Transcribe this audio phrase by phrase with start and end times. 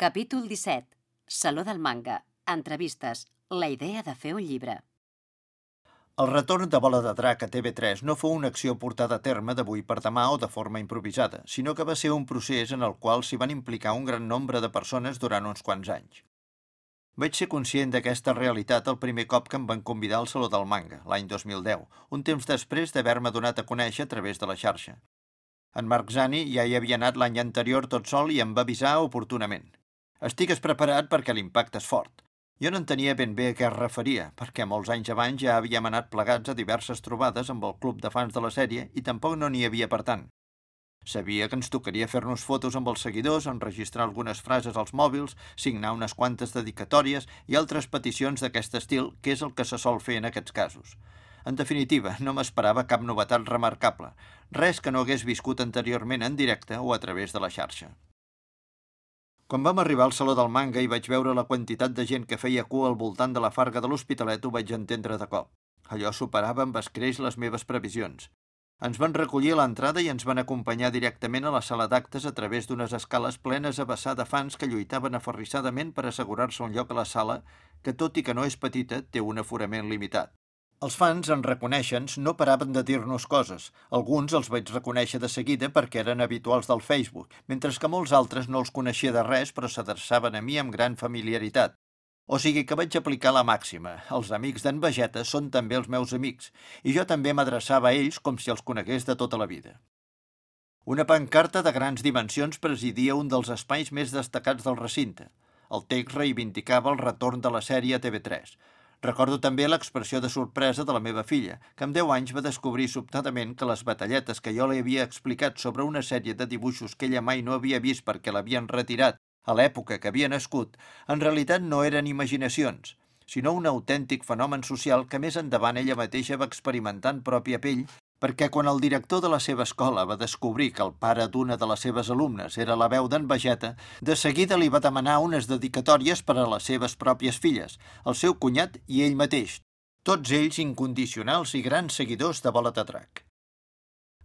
[0.00, 0.96] Capítol 17.
[1.26, 2.24] Saló del manga.
[2.46, 3.26] Entrevistes.
[3.50, 4.76] La idea de fer un llibre.
[6.22, 9.56] El retorn de Bola de Drac a TV3 no fou una acció portada a terme
[9.58, 12.94] d'avui per demà o de forma improvisada, sinó que va ser un procés en el
[13.06, 16.22] qual s'hi van implicar un gran nombre de persones durant uns quants anys.
[17.16, 20.68] Vaig ser conscient d'aquesta realitat el primer cop que em van convidar al Saló del
[20.74, 21.82] Manga, l'any 2010,
[22.14, 24.94] un temps després d'haver-me donat a conèixer a través de la xarxa.
[25.74, 28.94] En Marc Zani ja hi havia anat l'any anterior tot sol i em va avisar
[29.02, 29.66] oportunament.
[30.26, 32.24] Estigues preparat perquè l'impacte és fort.
[32.58, 35.86] Jo no entenia ben bé a què es referia, perquè molts anys abans ja havíem
[35.86, 39.36] anat plegats a diverses trobades amb el club de fans de la sèrie i tampoc
[39.38, 40.24] no n'hi havia per tant.
[41.06, 45.94] Sabia que ens tocaria fer-nos fotos amb els seguidors, enregistrar algunes frases als mòbils, signar
[45.94, 50.18] unes quantes dedicatòries i altres peticions d'aquest estil, que és el que se sol fer
[50.18, 50.98] en aquests casos.
[51.46, 54.10] En definitiva, no m'esperava cap novetat remarcable,
[54.50, 57.94] res que no hagués viscut anteriorment en directe o a través de la xarxa.
[59.52, 62.36] Quan vam arribar al Saló del Manga i vaig veure la quantitat de gent que
[62.40, 65.48] feia cua al voltant de la farga de l'Hospitalet, ho vaig entendre de cop.
[65.94, 68.26] Allò superava amb escreix les meves previsions.
[68.88, 72.34] Ens van recollir a l'entrada i ens van acompanyar directament a la sala d'actes a
[72.36, 76.92] través d'unes escales plenes a vessar de fans que lluitaven aferrissadament per assegurar-se un lloc
[76.92, 77.40] a la sala,
[77.82, 80.36] que tot i que no és petita, té un aforament limitat.
[80.86, 83.64] Els fans en reconeixen no paraven de dir-nos coses.
[83.98, 88.46] Alguns els vaig reconèixer de seguida perquè eren habituals del Facebook, mentre que molts altres
[88.46, 91.74] no els coneixia de res però s'adreçaven a mi amb gran familiaritat.
[92.28, 93.96] O sigui que vaig aplicar la màxima.
[94.14, 96.52] Els amics d'en Vegeta són també els meus amics,
[96.84, 99.80] i jo també m'adreçava a ells com si els conegués de tota la vida.
[100.84, 105.32] Una pancarta de grans dimensions presidia un dels espais més destacats del recinte.
[105.74, 108.54] El text reivindicava el retorn de la sèrie a TV3,
[109.00, 112.88] Recordo també l'expressió de sorpresa de la meva filla, que amb 10 anys va descobrir
[112.90, 117.06] sobtadament que les batalletes que jo li havia explicat sobre una sèrie de dibuixos que
[117.06, 120.74] ella mai no havia vist perquè l'havien retirat a l'època que havia nascut,
[121.06, 122.96] en realitat no eren imaginacions,
[123.34, 127.86] sinó un autèntic fenomen social que més endavant ella mateixa va experimentar en pròpia pell
[128.20, 131.68] perquè quan el director de la seva escola va descobrir que el pare d'una de
[131.70, 136.22] les seves alumnes era la veu d'en Vegeta, de seguida li va demanar unes dedicatòries
[136.22, 139.60] per a les seves pròpies filles, el seu cunyat i ell mateix,
[140.02, 143.24] tots ells incondicionals i grans seguidors de Bola de Drac.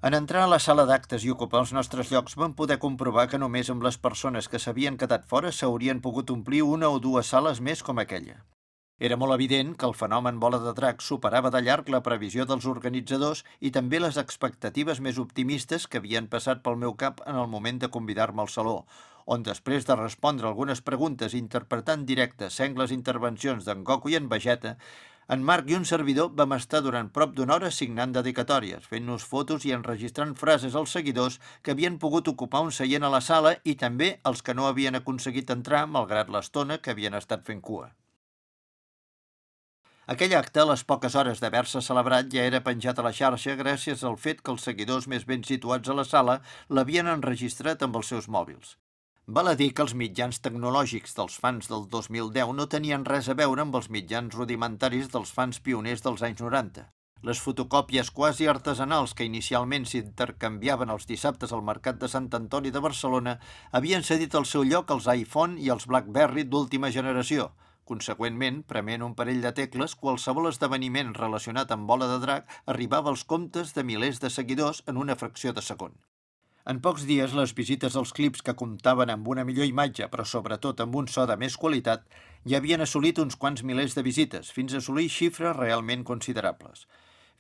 [0.04, 3.40] En entrar a la sala d'actes i ocupar els nostres llocs vam poder comprovar que
[3.40, 7.62] només amb les persones que s'havien quedat fora s'haurien pogut omplir una o dues sales
[7.64, 8.42] més com aquella.
[9.00, 12.68] Era molt evident que el fenomen bola de drac superava de llarg la previsió dels
[12.70, 17.50] organitzadors i també les expectatives més optimistes que havien passat pel meu cap en el
[17.50, 18.84] moment de convidar-me al saló,
[19.26, 24.76] on després de respondre algunes preguntes interpretant directes sengles intervencions d'en Goku i en Vegeta,
[25.34, 29.66] en Marc i un servidor vam estar durant prop d'una hora signant dedicatòries, fent-nos fotos
[29.66, 33.78] i enregistrant frases als seguidors que havien pogut ocupar un seient a la sala i
[33.80, 37.90] també els que no havien aconseguit entrar malgrat l'estona que havien estat fent cua.
[40.06, 44.02] Aquell acte, a les poques hores d'haver-se celebrat, ja era penjat a la xarxa gràcies
[44.04, 48.12] al fet que els seguidors més ben situats a la sala l'havien enregistrat amb els
[48.12, 48.76] seus mòbils.
[49.38, 53.38] Val a dir que els mitjans tecnològics dels fans del 2010 no tenien res a
[53.40, 56.90] veure amb els mitjans rudimentaris dels fans pioners dels anys 90.
[57.24, 62.84] Les fotocòpies quasi artesanals que inicialment s'intercanviaven els dissabtes al Mercat de Sant Antoni de
[62.84, 63.40] Barcelona
[63.72, 67.54] havien cedit el seu lloc als iPhone i als BlackBerry d'última generació,
[67.90, 73.26] Conseqüentment, prement un parell de tecles, qualsevol esdeveniment relacionat amb bola de drac arribava als
[73.34, 75.98] comptes de milers de seguidors en una fracció de segon.
[76.72, 80.80] En pocs dies, les visites als clips que comptaven amb una millor imatge, però sobretot
[80.80, 82.06] amb un so de més qualitat,
[82.48, 86.88] ja havien assolit uns quants milers de visites, fins a assolir xifres realment considerables.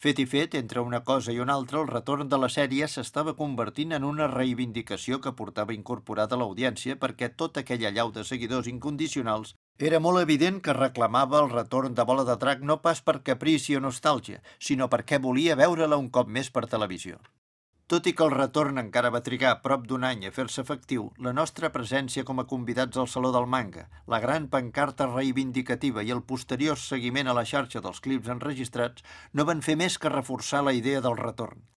[0.03, 3.37] Fet i fet, entre una cosa i una altra, el retorn de la sèrie s'estava
[3.39, 9.55] convertint en una reivindicació que portava incorporada l'audiència perquè tota aquella llau de seguidors incondicionals
[9.79, 13.75] era molt evident que reclamava el retorn de Bola de Drac no pas per caprici
[13.75, 17.17] o nostàlgia, sinó perquè volia veure-la un cop més per televisió.
[17.87, 21.33] Tot i que el retorn encara va trigar prop d'un any a fer-se efectiu, la
[21.33, 26.23] nostra presència com a convidats al Saló del Manga, la gran pancarta reivindicativa i el
[26.23, 29.03] posterior seguiment a la xarxa dels clips enregistrats
[29.33, 31.72] no van fer més que reforçar la idea del retorn.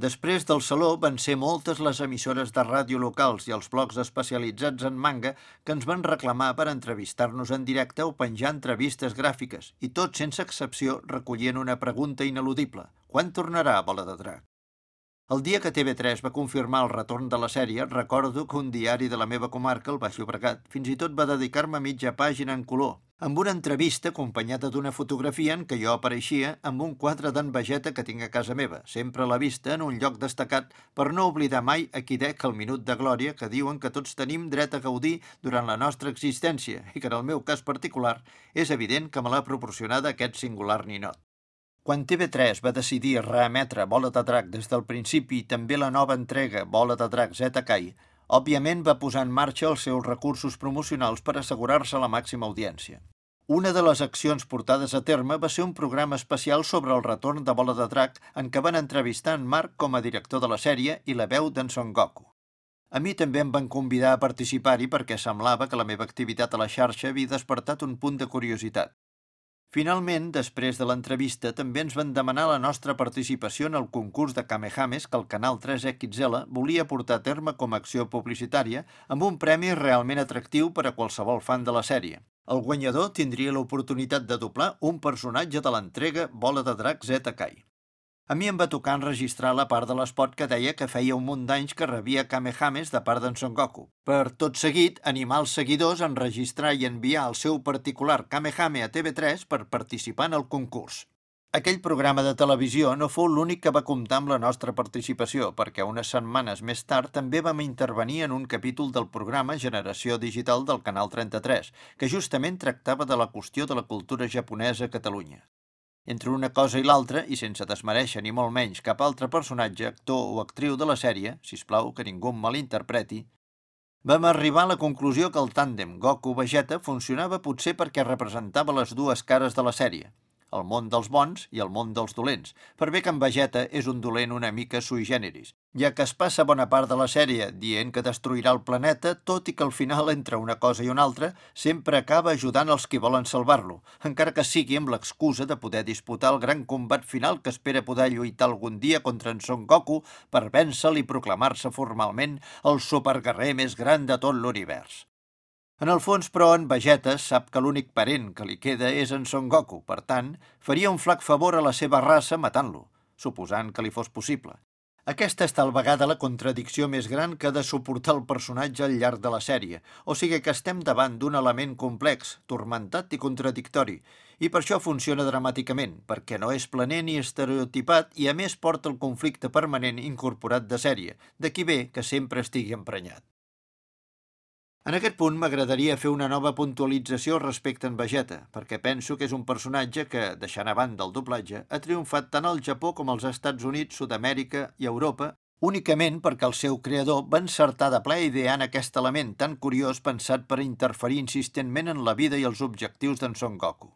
[0.00, 4.86] Després del Saló van ser moltes les emissores de ràdio locals i els blocs especialitzats
[4.88, 9.90] en manga que ens van reclamar per entrevistar-nos en directe o penjar entrevistes gràfiques, i
[9.98, 12.86] tots, sense excepció, recollien una pregunta ineludible.
[13.12, 14.40] Quan tornarà Bola de Drac?
[15.36, 19.12] El dia que TV3 va confirmar el retorn de la sèrie, recordo que un diari
[19.12, 22.64] de la meva comarca, el Baix Llobregat, fins i tot va dedicar-me mitja pàgina en
[22.72, 27.50] color, amb una entrevista acompanyada d'una fotografia en què jo apareixia amb un quadre d'en
[27.52, 31.10] Vegeta que tinc a casa meva, sempre a la vista en un lloc destacat per
[31.12, 34.48] no oblidar mai a qui dec el minut de glòria que diuen que tots tenim
[34.54, 38.22] dret a gaudir durant la nostra existència i que en el meu cas particular
[38.54, 41.20] és evident que me l'ha proporcionat aquest singular ninot.
[41.84, 46.16] Quan TV3 va decidir reemetre Bola de Drac des del principi i també la nova
[46.16, 47.66] entrega Bola de Drac Zeta
[48.38, 53.00] òbviament va posar en marxa els seus recursos promocionals per assegurar-se la màxima audiència.
[53.58, 57.42] Una de les accions portades a terme va ser un programa especial sobre el retorn
[57.48, 60.58] de Bola de Drac en què van entrevistar en Marc com a director de la
[60.64, 62.28] sèrie i la veu d'en Son Goku.
[62.90, 66.62] A mi també em van convidar a participar-hi perquè semblava que la meva activitat a
[66.62, 68.94] la xarxa havia despertat un punt de curiositat.
[69.70, 74.42] Finalment, després de l'entrevista, també ens van demanar la nostra participació en el concurs de
[74.52, 79.38] Kamehames que el canal 3XL volia portar a terme com a acció publicitària amb un
[79.46, 82.18] premi realment atractiu per a qualsevol fan de la sèrie.
[82.50, 87.60] El guanyador tindria l'oportunitat de doblar un personatge de l'entrega Bola de Drac Z Kai.
[88.30, 91.24] A mi em va tocar enregistrar la part de l'espot que deia que feia un
[91.28, 93.88] munt d'anys que rebia Kamehames de part d'en Son Goku.
[94.06, 98.90] Per tot seguit, animar els seguidors a enregistrar i enviar el seu particular Kamehame a
[98.94, 101.00] TV3 per participar en el concurs.
[101.58, 105.82] Aquell programa de televisió no fou l'únic que va comptar amb la nostra participació, perquè
[105.92, 110.84] unes setmanes més tard també vam intervenir en un capítol del programa Generació Digital del
[110.86, 115.48] Canal 33, que justament tractava de la qüestió de la cultura japonesa a Catalunya.
[116.10, 120.32] Entre una cosa i l'altra, i sense desmereixer ni molt menys cap altre personatge, actor
[120.32, 123.20] o actriu de la sèrie, si plau que ningú em malinterpreti,
[124.10, 129.22] vam arribar a la conclusió que el tàndem Goku-Vegeta funcionava potser perquè representava les dues
[129.30, 130.10] cares de la sèrie,
[130.56, 133.88] el món dels bons i el món dels dolents, per bé que en Vegeta és
[133.90, 137.50] un dolent una mica sui generis, ja que es passa bona part de la sèrie
[137.64, 141.04] dient que destruirà el planeta, tot i que al final, entre una cosa i una
[141.08, 143.80] altra, sempre acaba ajudant els qui volen salvar-lo,
[144.10, 148.10] encara que sigui amb l'excusa de poder disputar el gran combat final que espera poder
[148.14, 153.78] lluitar algun dia contra en Son Goku per vèncer-lo i proclamar-se formalment el superguerrer més
[153.78, 155.04] gran de tot l'univers.
[155.80, 159.22] En el fons, però, en Vegeta sap que l'únic parent que li queda és en
[159.28, 162.82] Son Goku, per tant, faria un flac favor a la seva raça matant-lo,
[163.16, 164.58] suposant que li fos possible.
[165.12, 168.98] Aquesta és tal vegada la contradicció més gran que ha de suportar el personatge al
[169.00, 173.96] llarg de la sèrie, o sigui que estem davant d'un element complex, tormentat i contradictori,
[174.38, 178.92] i per això funciona dramàticament, perquè no és planer ni estereotipat i a més porta
[178.92, 183.24] el conflicte permanent incorporat de sèrie, d'aquí bé que sempre estigui emprenyat.
[184.88, 189.34] En aquest punt m'agradaria fer una nova puntualització respecte en Vegeta, perquè penso que és
[189.36, 193.28] un personatge que, deixant a banda el doblatge, ha triomfat tant al Japó com als
[193.28, 198.64] Estats Units, Sud-amèrica i Europa, únicament perquè el seu creador va encertar de ple ideant
[198.64, 203.36] aquest element tan curiós pensat per interferir insistentment en la vida i els objectius d'en
[203.36, 203.92] Son Goku.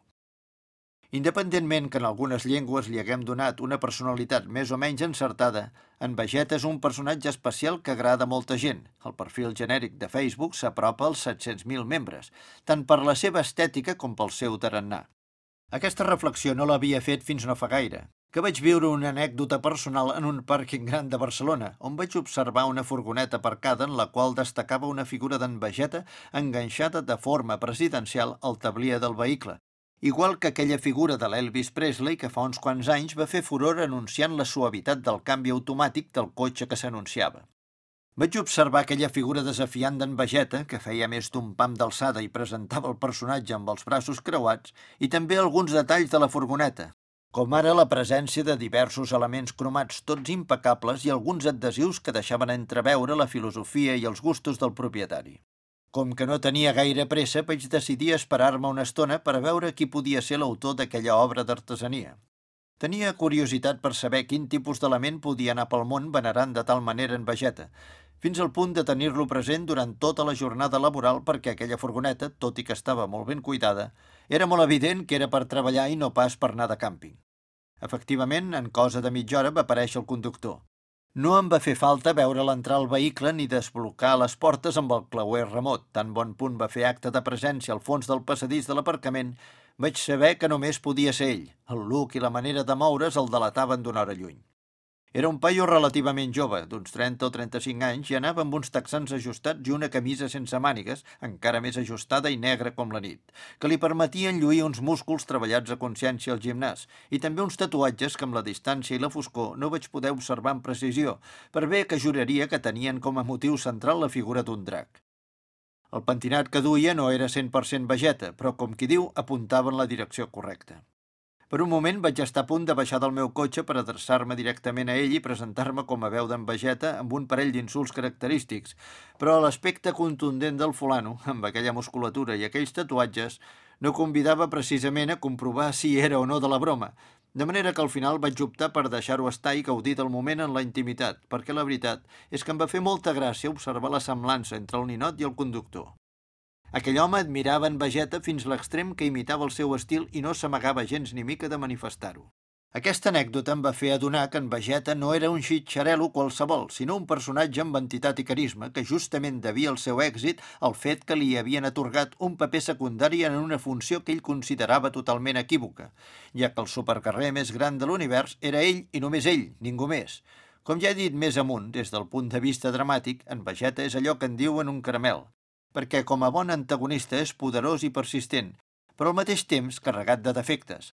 [1.11, 5.67] Independentment que en algunes llengües li haguem donat una personalitat més o menys encertada,
[6.01, 8.81] en Vegeta és un personatge especial que agrada a molta gent.
[9.05, 12.31] El perfil genèric de Facebook s'apropa als 700.000 membres,
[12.65, 15.05] tant per la seva estètica com pel seu tarannà.
[15.71, 20.11] Aquesta reflexió no l'havia fet fins no fa gaire, que vaig viure una anècdota personal
[20.15, 24.35] en un pàrquing gran de Barcelona, on vaig observar una furgoneta aparcada en la qual
[24.35, 26.03] destacava una figura d'en Vegeta
[26.33, 29.59] enganxada de forma presidencial al tablier del vehicle,
[30.01, 33.81] igual que aquella figura de l'Elvis Presley que fa uns quants anys va fer furor
[33.83, 37.45] anunciant la suavitat del canvi automàtic del cotxe que s'anunciava.
[38.15, 42.87] Vaig observar aquella figura desafiant d'en Vegeta, que feia més d'un pam d'alçada i presentava
[42.91, 46.93] el personatge amb els braços creuats, i també alguns detalls de la furgoneta,
[47.35, 52.53] com ara la presència de diversos elements cromats tots impecables i alguns adhesius que deixaven
[52.53, 55.35] entreveure la filosofia i els gustos del propietari.
[55.95, 59.85] Com que no tenia gaire pressa, vaig decidir esperar-me una estona per a veure qui
[59.93, 62.17] podia ser l'autor d'aquella obra d'artesania.
[62.83, 67.15] Tenia curiositat per saber quin tipus d'element podia anar pel món venerant de tal manera
[67.15, 67.69] en Vegeta,
[68.25, 72.59] fins al punt de tenir-lo present durant tota la jornada laboral perquè aquella furgoneta, tot
[72.59, 73.93] i que estava molt ben cuidada,
[74.27, 77.15] era molt evident que era per treballar i no pas per anar de càmping.
[77.87, 80.59] Efectivament, en cosa de mitja hora va aparèixer el conductor.
[81.23, 85.05] No em va fer falta veure l'entrar al vehicle ni desblocar les portes amb el
[85.13, 85.85] clauer remot.
[85.95, 89.29] Tan bon punt va fer acte de presència al fons del passadís de l'aparcament,
[89.85, 91.45] vaig saber que només podia ser ell.
[91.71, 94.41] El look i la manera de moure's el delataven d'una hora lluny.
[95.15, 99.13] Era un paio relativament jove, d'uns 30 o 35 anys, i anava amb uns texans
[99.15, 103.21] ajustats i una camisa sense mànigues, encara més ajustada i negra com la nit,
[103.55, 106.83] que li permetien lluir uns músculs treballats a consciència al gimnàs,
[107.15, 110.51] i també uns tatuatges que amb la distància i la foscor no vaig poder observar
[110.51, 111.15] amb precisió,
[111.55, 114.99] per bé que juraria que tenien com a motiu central la figura d'un drac.
[115.95, 119.87] El pentinat que duia no era 100% vegeta, però, com qui diu, apuntava en la
[119.95, 120.81] direcció correcta.
[121.45, 124.89] Per un moment vaig estar a punt de baixar del meu cotxe per adreçar-me directament
[124.89, 128.73] a ell i presentar-me com a veu d'en Vegeta amb un parell d'insults característics,
[129.21, 133.37] però l'aspecte contundent del fulano, amb aquella musculatura i aquells tatuatges,
[133.79, 136.95] no convidava precisament a comprovar si era o no de la broma,
[137.35, 140.55] de manera que al final vaig optar per deixar-ho estar i gaudir del moment en
[140.55, 144.57] la intimitat, perquè la veritat és que em va fer molta gràcia observar la semblança
[144.57, 145.93] entre el ninot i el conductor.
[146.75, 150.83] Aquell home admirava en Vegeta fins l'extrem que imitava el seu estil i no s'amagava
[150.83, 152.25] gens ni mica de manifestar-ho.
[152.75, 156.97] Aquesta anècdota em va fer adonar que en Vegeta no era un xitxarelo qualsevol, sinó
[156.99, 161.15] un personatge amb entitat i carisma que justament devia el seu èxit al fet que
[161.15, 165.93] li havien atorgat un paper secundari en una funció que ell considerava totalment equívoca,
[166.35, 170.19] ja que el supercarrer més gran de l'univers era ell i només ell, ningú més.
[170.67, 173.95] Com ja he dit més amunt, des del punt de vista dramàtic, en Vegeta és
[173.95, 175.23] allò que en diuen un caramel,
[175.75, 178.53] perquè com a bon antagonista és poderós i persistent,
[178.95, 180.93] però al mateix temps carregat de defectes,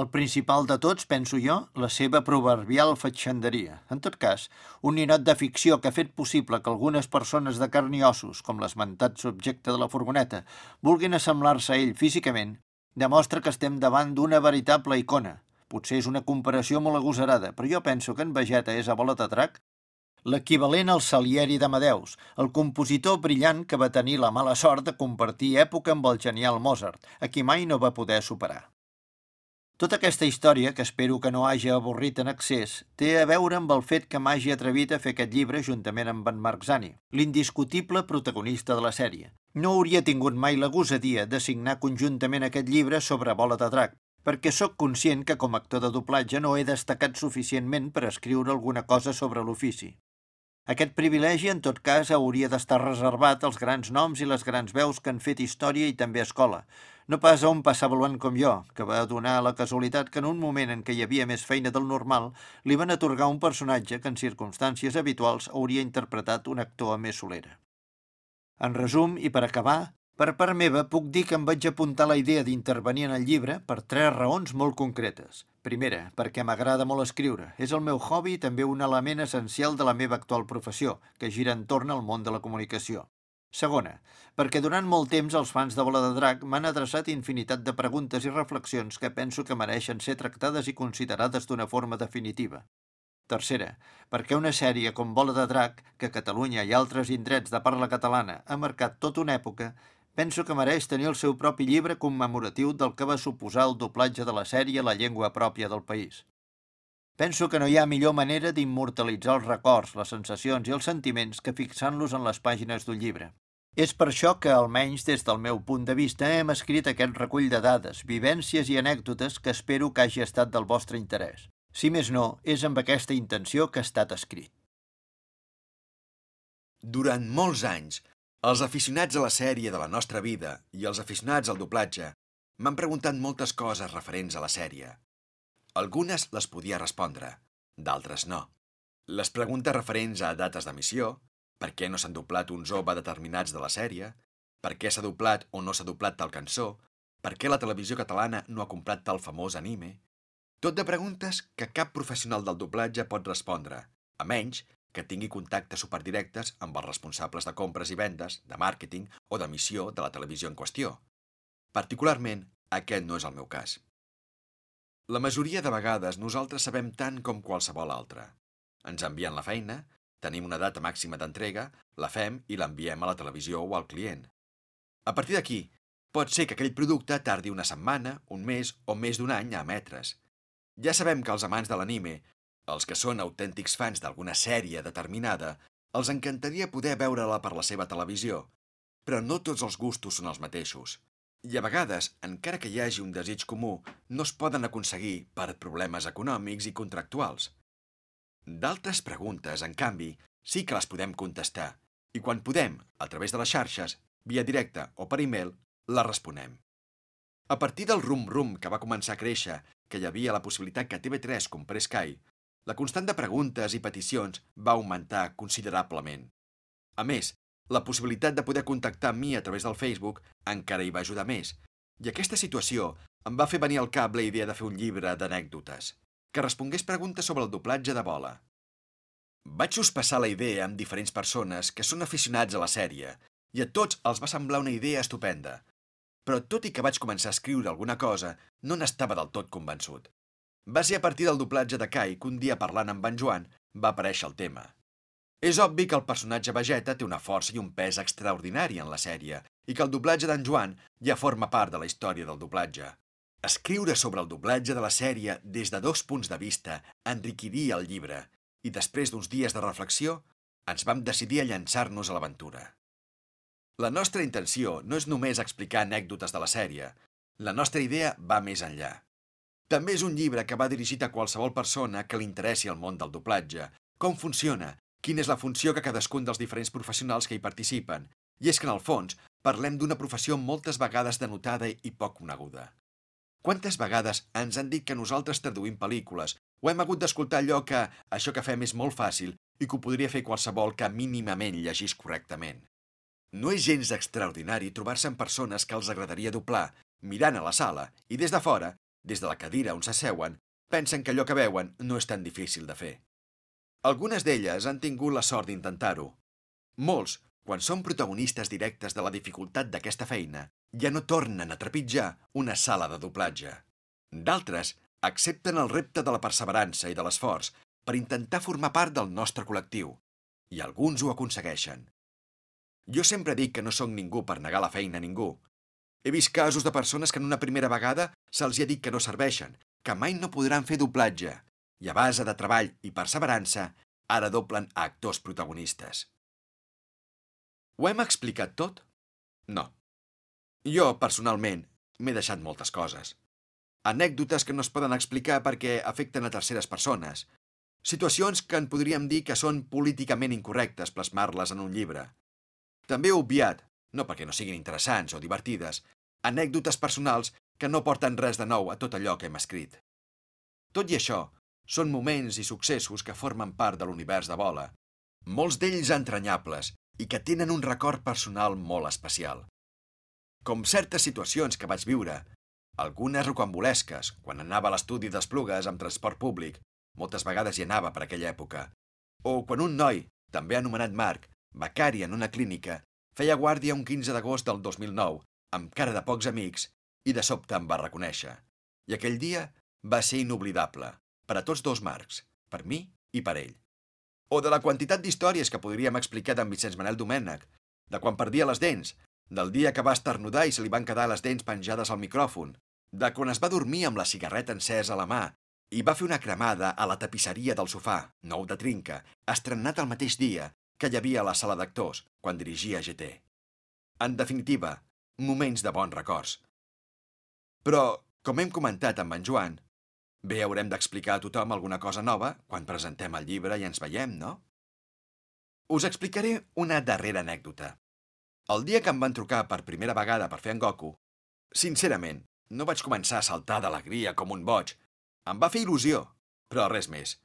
[0.00, 3.74] el principal de tots, penso jo, la seva proverbial fatxanderia.
[3.92, 4.46] En tot cas,
[4.80, 8.40] un ninot de ficció que ha fet possible que algunes persones de carn i ossos,
[8.40, 10.46] com l'esmentat subjecte de la furgoneta,
[10.80, 12.56] vulguin assemblar-se a ell físicament,
[13.04, 15.42] demostra que estem davant d'una veritable icona.
[15.68, 19.12] Potser és una comparació molt agosarada, però jo penso que en Vegeta és a bola
[19.20, 19.60] de drac
[20.24, 25.56] l'equivalent al Salieri d'Amadeus, el compositor brillant que va tenir la mala sort de compartir
[25.64, 28.68] època amb el genial Mozart, a qui mai no va poder superar.
[29.82, 33.72] Tota aquesta història, que espero que no hagi avorrit en excés, té a veure amb
[33.74, 38.04] el fet que m'hagi atrevit a fer aquest llibre juntament amb en Marc Zani, l'indiscutible
[38.06, 39.32] protagonista de la sèrie.
[39.54, 43.98] No hauria tingut mai la gosadia de signar conjuntament aquest llibre sobre Bola de Drac,
[44.22, 48.54] perquè sóc conscient que com a actor de doblatge no he destacat suficientment per escriure
[48.54, 49.96] alguna cosa sobre l'ofici.
[50.70, 55.00] Aquest privilegi, en tot cas, hauria d'estar reservat als grans noms i les grans veus
[55.02, 56.60] que han fet història i també escola,
[57.10, 60.38] no pas a un passavaluant com jo, que va donar la casualitat que en un
[60.38, 62.30] moment en què hi havia més feina del normal,
[62.62, 67.18] li van atorgar un personatge que en circumstàncies habituals hauria interpretat un actor a més
[67.18, 67.58] solera.
[68.62, 69.80] En resum, i per acabar,
[70.14, 73.58] per part meva puc dir que em vaig apuntar la idea d'intervenir en el llibre
[73.66, 75.42] per tres raons molt concretes.
[75.62, 77.52] Primera, perquè m'agrada molt escriure.
[77.64, 81.30] És el meu hobby i també un element essencial de la meva actual professió, que
[81.30, 83.04] gira entorn al món de la comunicació.
[83.52, 83.92] Segona,
[84.34, 88.26] perquè durant molt temps els fans de Bola de Drac m'han adreçat infinitat de preguntes
[88.26, 92.64] i reflexions que penso que mereixen ser tractades i considerades d'una forma definitiva.
[93.30, 93.76] Tercera,
[94.10, 98.40] perquè una sèrie com Bola de Drac, que Catalunya i altres indrets de parla catalana
[98.46, 99.74] ha marcat tota una època,
[100.14, 104.26] penso que mereix tenir el seu propi llibre commemoratiu del que va suposar el doblatge
[104.28, 106.24] de la sèrie la llengua pròpia del país.
[107.16, 111.40] Penso que no hi ha millor manera d'immortalitzar els records, les sensacions i els sentiments
[111.40, 113.32] que fixant-los en les pàgines d'un llibre.
[113.76, 117.48] És per això que, almenys des del meu punt de vista, hem escrit aquest recull
[117.52, 121.48] de dades, vivències i anècdotes que espero que hagi estat del vostre interès.
[121.72, 124.52] Si més no, és amb aquesta intenció que ha estat escrit.
[126.82, 128.02] Durant molts anys,
[128.50, 132.08] els aficionats a la sèrie de la nostra vida i els aficionats al doblatge
[132.58, 134.88] m'han preguntat moltes coses referents a la sèrie.
[135.78, 137.28] Algunes les podia respondre,
[137.76, 138.40] d'altres no.
[139.06, 141.12] Les preguntes referents a dates d'emissió,
[141.62, 144.10] per què no s'han doblat uns OVA determinats de la sèrie,
[144.60, 146.66] per què s'ha doblat o no s'ha doblat tal cançó,
[147.22, 150.00] per què la televisió catalana no ha comprat tal famós anime...
[150.62, 153.80] Tot de preguntes que cap professional del doblatge pot respondre,
[154.18, 154.60] a menys
[154.92, 159.90] que tingui contactes superdirectes amb els responsables de compres i vendes, de màrqueting o d'emissió
[159.90, 160.98] de la televisió en qüestió.
[161.72, 163.78] Particularment, aquest no és el meu cas.
[165.08, 168.28] La majoria de vegades nosaltres sabem tant com qualsevol altre.
[168.88, 169.82] Ens envien la feina,
[170.22, 171.66] Tenim una data màxima d'entrega,
[171.98, 174.22] la fem i l'enviem a la televisió o al client.
[175.10, 175.64] A partir d'aquí,
[176.14, 179.64] pot ser que aquell producte tardi una setmana, un mes o més d'un any a
[179.66, 180.14] emetre's.
[180.84, 182.20] Ja sabem que els amants de l'anime,
[182.70, 185.56] els que són autèntics fans d'alguna sèrie determinada,
[185.98, 188.44] els encantaria poder veure-la per la seva televisió,
[189.04, 191.00] però no tots els gustos són els mateixos.
[191.42, 193.72] I a vegades, encara que hi hagi un desig comú,
[194.08, 197.50] no es poden aconseguir per problemes econòmics i contractuals.
[198.46, 201.72] D'altres preguntes, en canvi, sí que les podem contestar
[202.12, 203.96] i quan podem, a través de les xarxes,
[204.28, 205.54] via directa o per e-mail,
[205.88, 206.58] la responem.
[207.48, 211.00] A partir del rum-rum que va començar a créixer, que hi havia la possibilitat que
[211.04, 212.18] TV3 comprés Sky,
[212.68, 216.28] la constant de preguntes i peticions va augmentar considerablement.
[216.96, 217.32] A més,
[217.72, 221.26] la possibilitat de poder contactar amb mi a través del Facebook encara hi va ajudar
[221.26, 221.54] més,
[222.02, 222.92] i aquesta situació
[223.28, 225.92] em va fer venir al cap la idea de fer un llibre d'anècdotes
[226.32, 228.32] que respongués preguntes sobre el doblatge de bola.
[229.58, 233.12] Vaig sospeçar la idea amb diferents persones que són aficionats a la sèrie
[233.52, 235.58] i a tots els va semblar una idea estupenda.
[236.24, 240.08] Però tot i que vaig començar a escriure alguna cosa, no n'estava del tot convençut.
[240.68, 243.48] Va ser a partir del doblatge de Kai que un dia parlant amb en Joan
[243.74, 244.62] va aparèixer el tema.
[245.42, 248.98] És obvi que el personatge Vegeta té una força i un pes extraordinari en la
[249.04, 250.76] sèrie i que el doblatge d'en Joan
[251.08, 252.92] ja forma part de la història del doblatge.
[253.42, 256.78] Escriure sobre el doblatge de la sèrie des de dos punts de vista
[257.14, 258.20] enriquiria el llibre
[258.62, 260.20] i després d'uns dies de reflexió
[260.70, 262.62] ens vam decidir a llançar-nos a l'aventura.
[263.82, 266.92] La nostra intenció no és només explicar anècdotes de la sèrie.
[267.42, 268.92] La nostra idea va més enllà.
[269.72, 272.98] També és un llibre que va dirigit a qualsevol persona que li interessi el món
[273.00, 277.40] del doblatge, com funciona, quina és la funció que cadascun dels diferents professionals que hi
[277.46, 278.04] participen,
[278.44, 282.66] i és que, en el fons, parlem d'una professió moltes vegades denotada i poc coneguda.
[283.40, 287.80] Quantes vegades ens han dit que nosaltres traduïm pel·lícules o hem hagut d'escoltar allò que
[288.18, 291.96] això que fem és molt fàcil i que ho podria fer qualsevol que mínimament llegís
[291.96, 292.60] correctament.
[293.40, 296.68] No és gens extraordinari trobar-se amb persones que els agradaria doblar,
[297.00, 298.74] mirant a la sala i des de fora,
[299.04, 300.38] des de la cadira on s'asseuen,
[300.72, 302.94] pensen que allò que veuen no és tan difícil de fer.
[303.82, 306.06] Algunes d'elles han tingut la sort d'intentar-ho.
[306.88, 310.46] Molts, quan són protagonistes directes de la dificultat d'aquesta feina,
[310.84, 313.52] ja no tornen a trepitjar una sala de doblatge.
[314.12, 317.50] D'altres accepten el repte de la perseverança i de l'esforç
[317.84, 319.96] per intentar formar part del nostre col·lectiu,
[320.54, 321.88] i alguns ho aconsegueixen.
[322.94, 325.32] Jo sempre dic que no sóc ningú per negar la feina a ningú.
[326.04, 329.00] He vist casos de persones que en una primera vegada se'ls ha dit que no
[329.00, 331.34] serveixen, que mai no podran fer doblatge,
[331.82, 333.68] i a base de treball i perseverança,
[334.08, 336.06] ara doblen a actors protagonistes.
[337.78, 338.82] Ho hem explicat tot?
[339.48, 339.70] No.
[340.66, 341.64] Jo, personalment,
[341.98, 343.16] m'he deixat moltes coses.
[343.90, 347.26] Anècdotes que no es poden explicar perquè afecten a terceres persones.
[347.82, 352.04] Situacions que en podríem dir que són políticament incorrectes plasmar-les en un llibre.
[352.86, 355.82] També he obviat, no perquè no siguin interessants o divertides,
[356.22, 359.78] anècdotes personals que no porten res de nou a tot allò que hem escrit.
[360.72, 361.26] Tot i això,
[361.66, 364.70] són moments i successos que formen part de l'univers de Bola,
[365.26, 369.44] molts d'ells entranyables i que tenen un record personal molt especial.
[370.42, 372.16] Com certes situacions que vaig viure,
[372.82, 376.58] algunes rocambolesques, quan anava a l'estudi d'Esplugues amb transport públic,
[376.98, 378.66] moltes vegades hi anava per aquella època,
[379.22, 382.80] o quan un noi, també anomenat Marc, becari en una clínica,
[383.18, 385.20] feia guàrdia un 15 d'agost del 2009,
[385.56, 386.68] amb cara de pocs amics,
[387.04, 388.34] i de sobte em va reconèixer.
[388.88, 389.46] I aquell dia
[389.94, 390.88] va ser inoblidable,
[391.26, 393.54] per a tots dos marcs, per mi i per ell.
[394.32, 397.44] O de la quantitat d'històries que podríem explicar d'en Vicenç Manel Domènech,
[397.92, 398.94] de quan perdia les dents,
[399.28, 402.56] del dia que va esternudar i se li van quedar les dents penjades al micròfon,
[402.92, 405.22] de quan es va dormir amb la cigarreta encesa a la mà
[405.72, 407.98] i va fer una cremada a la tapisseria del sofà,
[408.28, 408.98] nou de trinca,
[409.34, 410.50] estrenat el mateix dia
[410.82, 413.12] que hi havia a la sala d'actors, quan dirigia GT.
[414.02, 414.80] En definitiva,
[415.30, 416.38] moments de bons records.
[417.62, 417.84] Però,
[418.26, 419.60] com hem comentat amb en Joan,
[420.22, 424.12] Bé, haurem d'explicar a tothom alguna cosa nova quan presentem el llibre i ens veiem,
[424.20, 424.36] no?
[425.76, 427.72] Us explicaré una darrera anècdota.
[428.54, 430.92] El dia que em van trucar per primera vegada per fer en Goku,
[431.64, 434.76] sincerament, no vaig començar a saltar d'alegria com un boig.
[435.26, 436.04] Em va fer il·lusió,
[436.50, 437.16] però res més.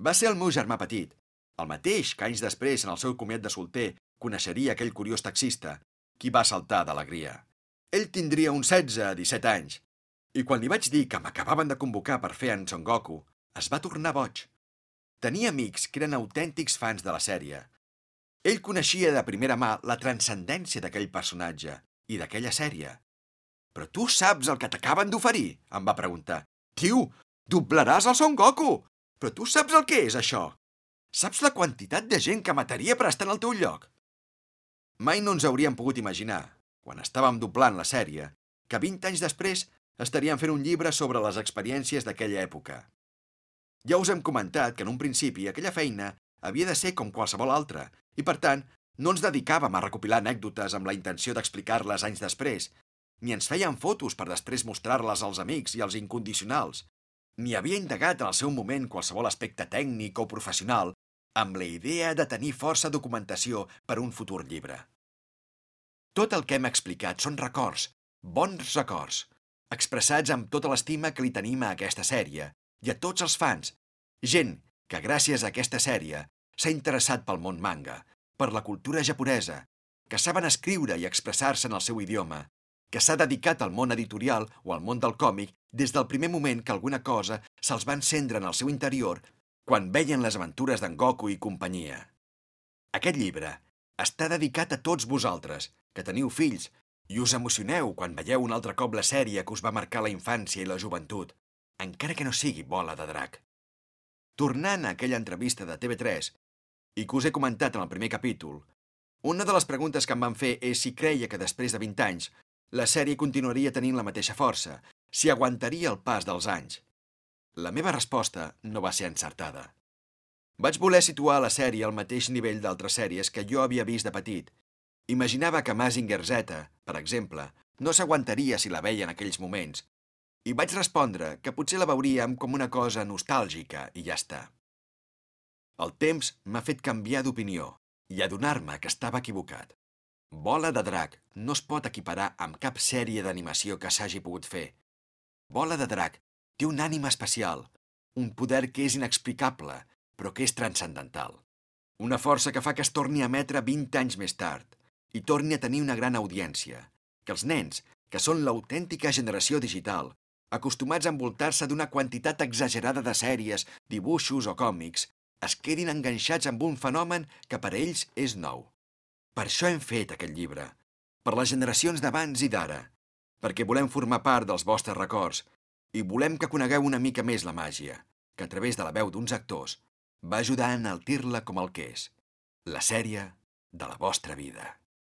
[0.00, 1.12] Va ser el meu germà petit,
[1.60, 3.88] el mateix que anys després, en el seu comiat de solter,
[4.22, 5.78] coneixeria aquell curiós taxista,
[6.18, 7.34] qui va saltar d'alegria.
[7.92, 9.80] Ell tindria uns 16-17 anys
[10.38, 13.18] i quan li vaig dir que m'acabaven de convocar per fer en Son Goku,
[13.58, 14.46] es va tornar boig.
[15.20, 17.60] Tenia amics que eren autèntics fans de la sèrie.
[18.48, 21.76] Ell coneixia de primera mà la transcendència d'aquell personatge
[22.08, 22.94] i d'aquella sèrie.
[23.76, 25.58] Però tu saps el que t'acaben d'oferir?
[25.76, 26.42] Em va preguntar.
[26.74, 27.04] Tio,
[27.44, 28.72] doblaràs el Son Goku!
[29.20, 30.48] Però tu saps el que és, això?
[31.12, 33.82] Saps la quantitat de gent que mataria per estar en el teu lloc?
[35.04, 36.40] Mai no ens hauríem pogut imaginar,
[36.80, 38.30] quan estàvem doblant la sèrie,
[38.64, 39.66] que 20 anys després
[40.00, 42.78] estaríem fent un llibre sobre les experiències d'aquella època.
[43.84, 47.52] Ja us hem comentat que en un principi aquella feina havia de ser com qualsevol
[47.52, 48.64] altra i, per tant,
[48.96, 52.70] no ens dedicàvem a recopilar anècdotes amb la intenció d'explicar-les anys després,
[53.20, 56.86] ni ens feien fotos per després mostrar-les als amics i als incondicionals,
[57.36, 60.96] ni havia indagat en el seu moment qualsevol aspecte tècnic o professional
[61.34, 64.78] amb la idea de tenir força documentació per un futur llibre.
[66.12, 67.88] Tot el que hem explicat són records,
[68.20, 69.24] bons records,
[69.72, 72.50] expressats amb tota l'estima que li tenim a aquesta sèrie
[72.84, 73.72] i a tots els fans,
[74.34, 74.58] gent
[74.92, 78.02] que gràcies a aquesta sèrie s'ha interessat pel món manga,
[78.36, 79.62] per la cultura japonesa,
[80.10, 82.44] que saben escriure i expressar-se en el seu idioma,
[82.92, 86.60] que s'ha dedicat al món editorial o al món del còmic des del primer moment
[86.60, 89.22] que alguna cosa se'ls va encendre en el seu interior
[89.68, 91.98] quan veien les aventures d'en Goku i companyia.
[92.98, 93.52] Aquest llibre
[94.04, 96.70] està dedicat a tots vosaltres, que teniu fills,
[97.08, 100.12] i us emocioneu quan veieu un altre cop la sèrie que us va marcar la
[100.12, 101.32] infància i la joventut,
[101.86, 103.40] encara que no sigui bola de drac.
[104.36, 106.30] Tornant a aquella entrevista de TV3,
[106.96, 108.62] i que us he comentat en el primer capítol,
[109.22, 112.06] una de les preguntes que em van fer és si creia que després de 20
[112.06, 112.30] anys
[112.72, 114.80] la sèrie continuaria tenint la mateixa força,
[115.12, 116.80] si aguantaria el pas dels anys.
[117.54, 119.74] La meva resposta no va ser encertada.
[120.56, 124.12] Vaig voler situar la sèrie al mateix nivell d'altres sèries que jo havia vist de
[124.14, 124.48] petit.
[125.08, 127.44] Imaginava que Mazinger Z, per exemple,
[127.80, 129.84] no s'aguantaria si la veia en aquells moments,
[130.48, 134.42] i vaig respondre que potser la veuríem com una cosa nostàlgica i ja està.
[135.84, 137.68] El temps m'ha fet canviar d'opinió
[138.08, 139.76] i adonar-me que estava equivocat.
[140.32, 144.68] Bola de drac no es pot equiparar amb cap sèrie d'animació que s'hagi pogut fer.
[145.52, 146.22] Bola de drac
[146.56, 147.66] té un ànima especial,
[148.14, 149.78] un poder que és inexplicable,
[150.16, 151.38] però que és transcendental.
[152.02, 154.76] Una força que fa que es torni a emetre 20 anys més tard
[155.12, 156.80] i torni a tenir una gran audiència,
[157.24, 160.12] que els nens, que són l'autèntica generació digital,
[160.52, 165.08] acostumats a envoltar-se d'una quantitat exagerada de sèries, dibuixos o còmics,
[165.46, 168.66] es quedin enganxats amb un fenomen que per a ells és nou.
[169.32, 170.68] Per això hem fet aquest llibre,
[171.24, 172.82] per les generacions d'abans i d'ara,
[173.42, 175.42] perquè volem formar part dels vostres records
[175.92, 177.98] i volem que conegueu una mica més la màgia,
[178.36, 179.78] que a través de la veu d'uns actors
[180.24, 182.08] va ajudar a enaltir-la com el que és,
[182.64, 183.26] la sèrie
[183.72, 184.81] de la vostra vida.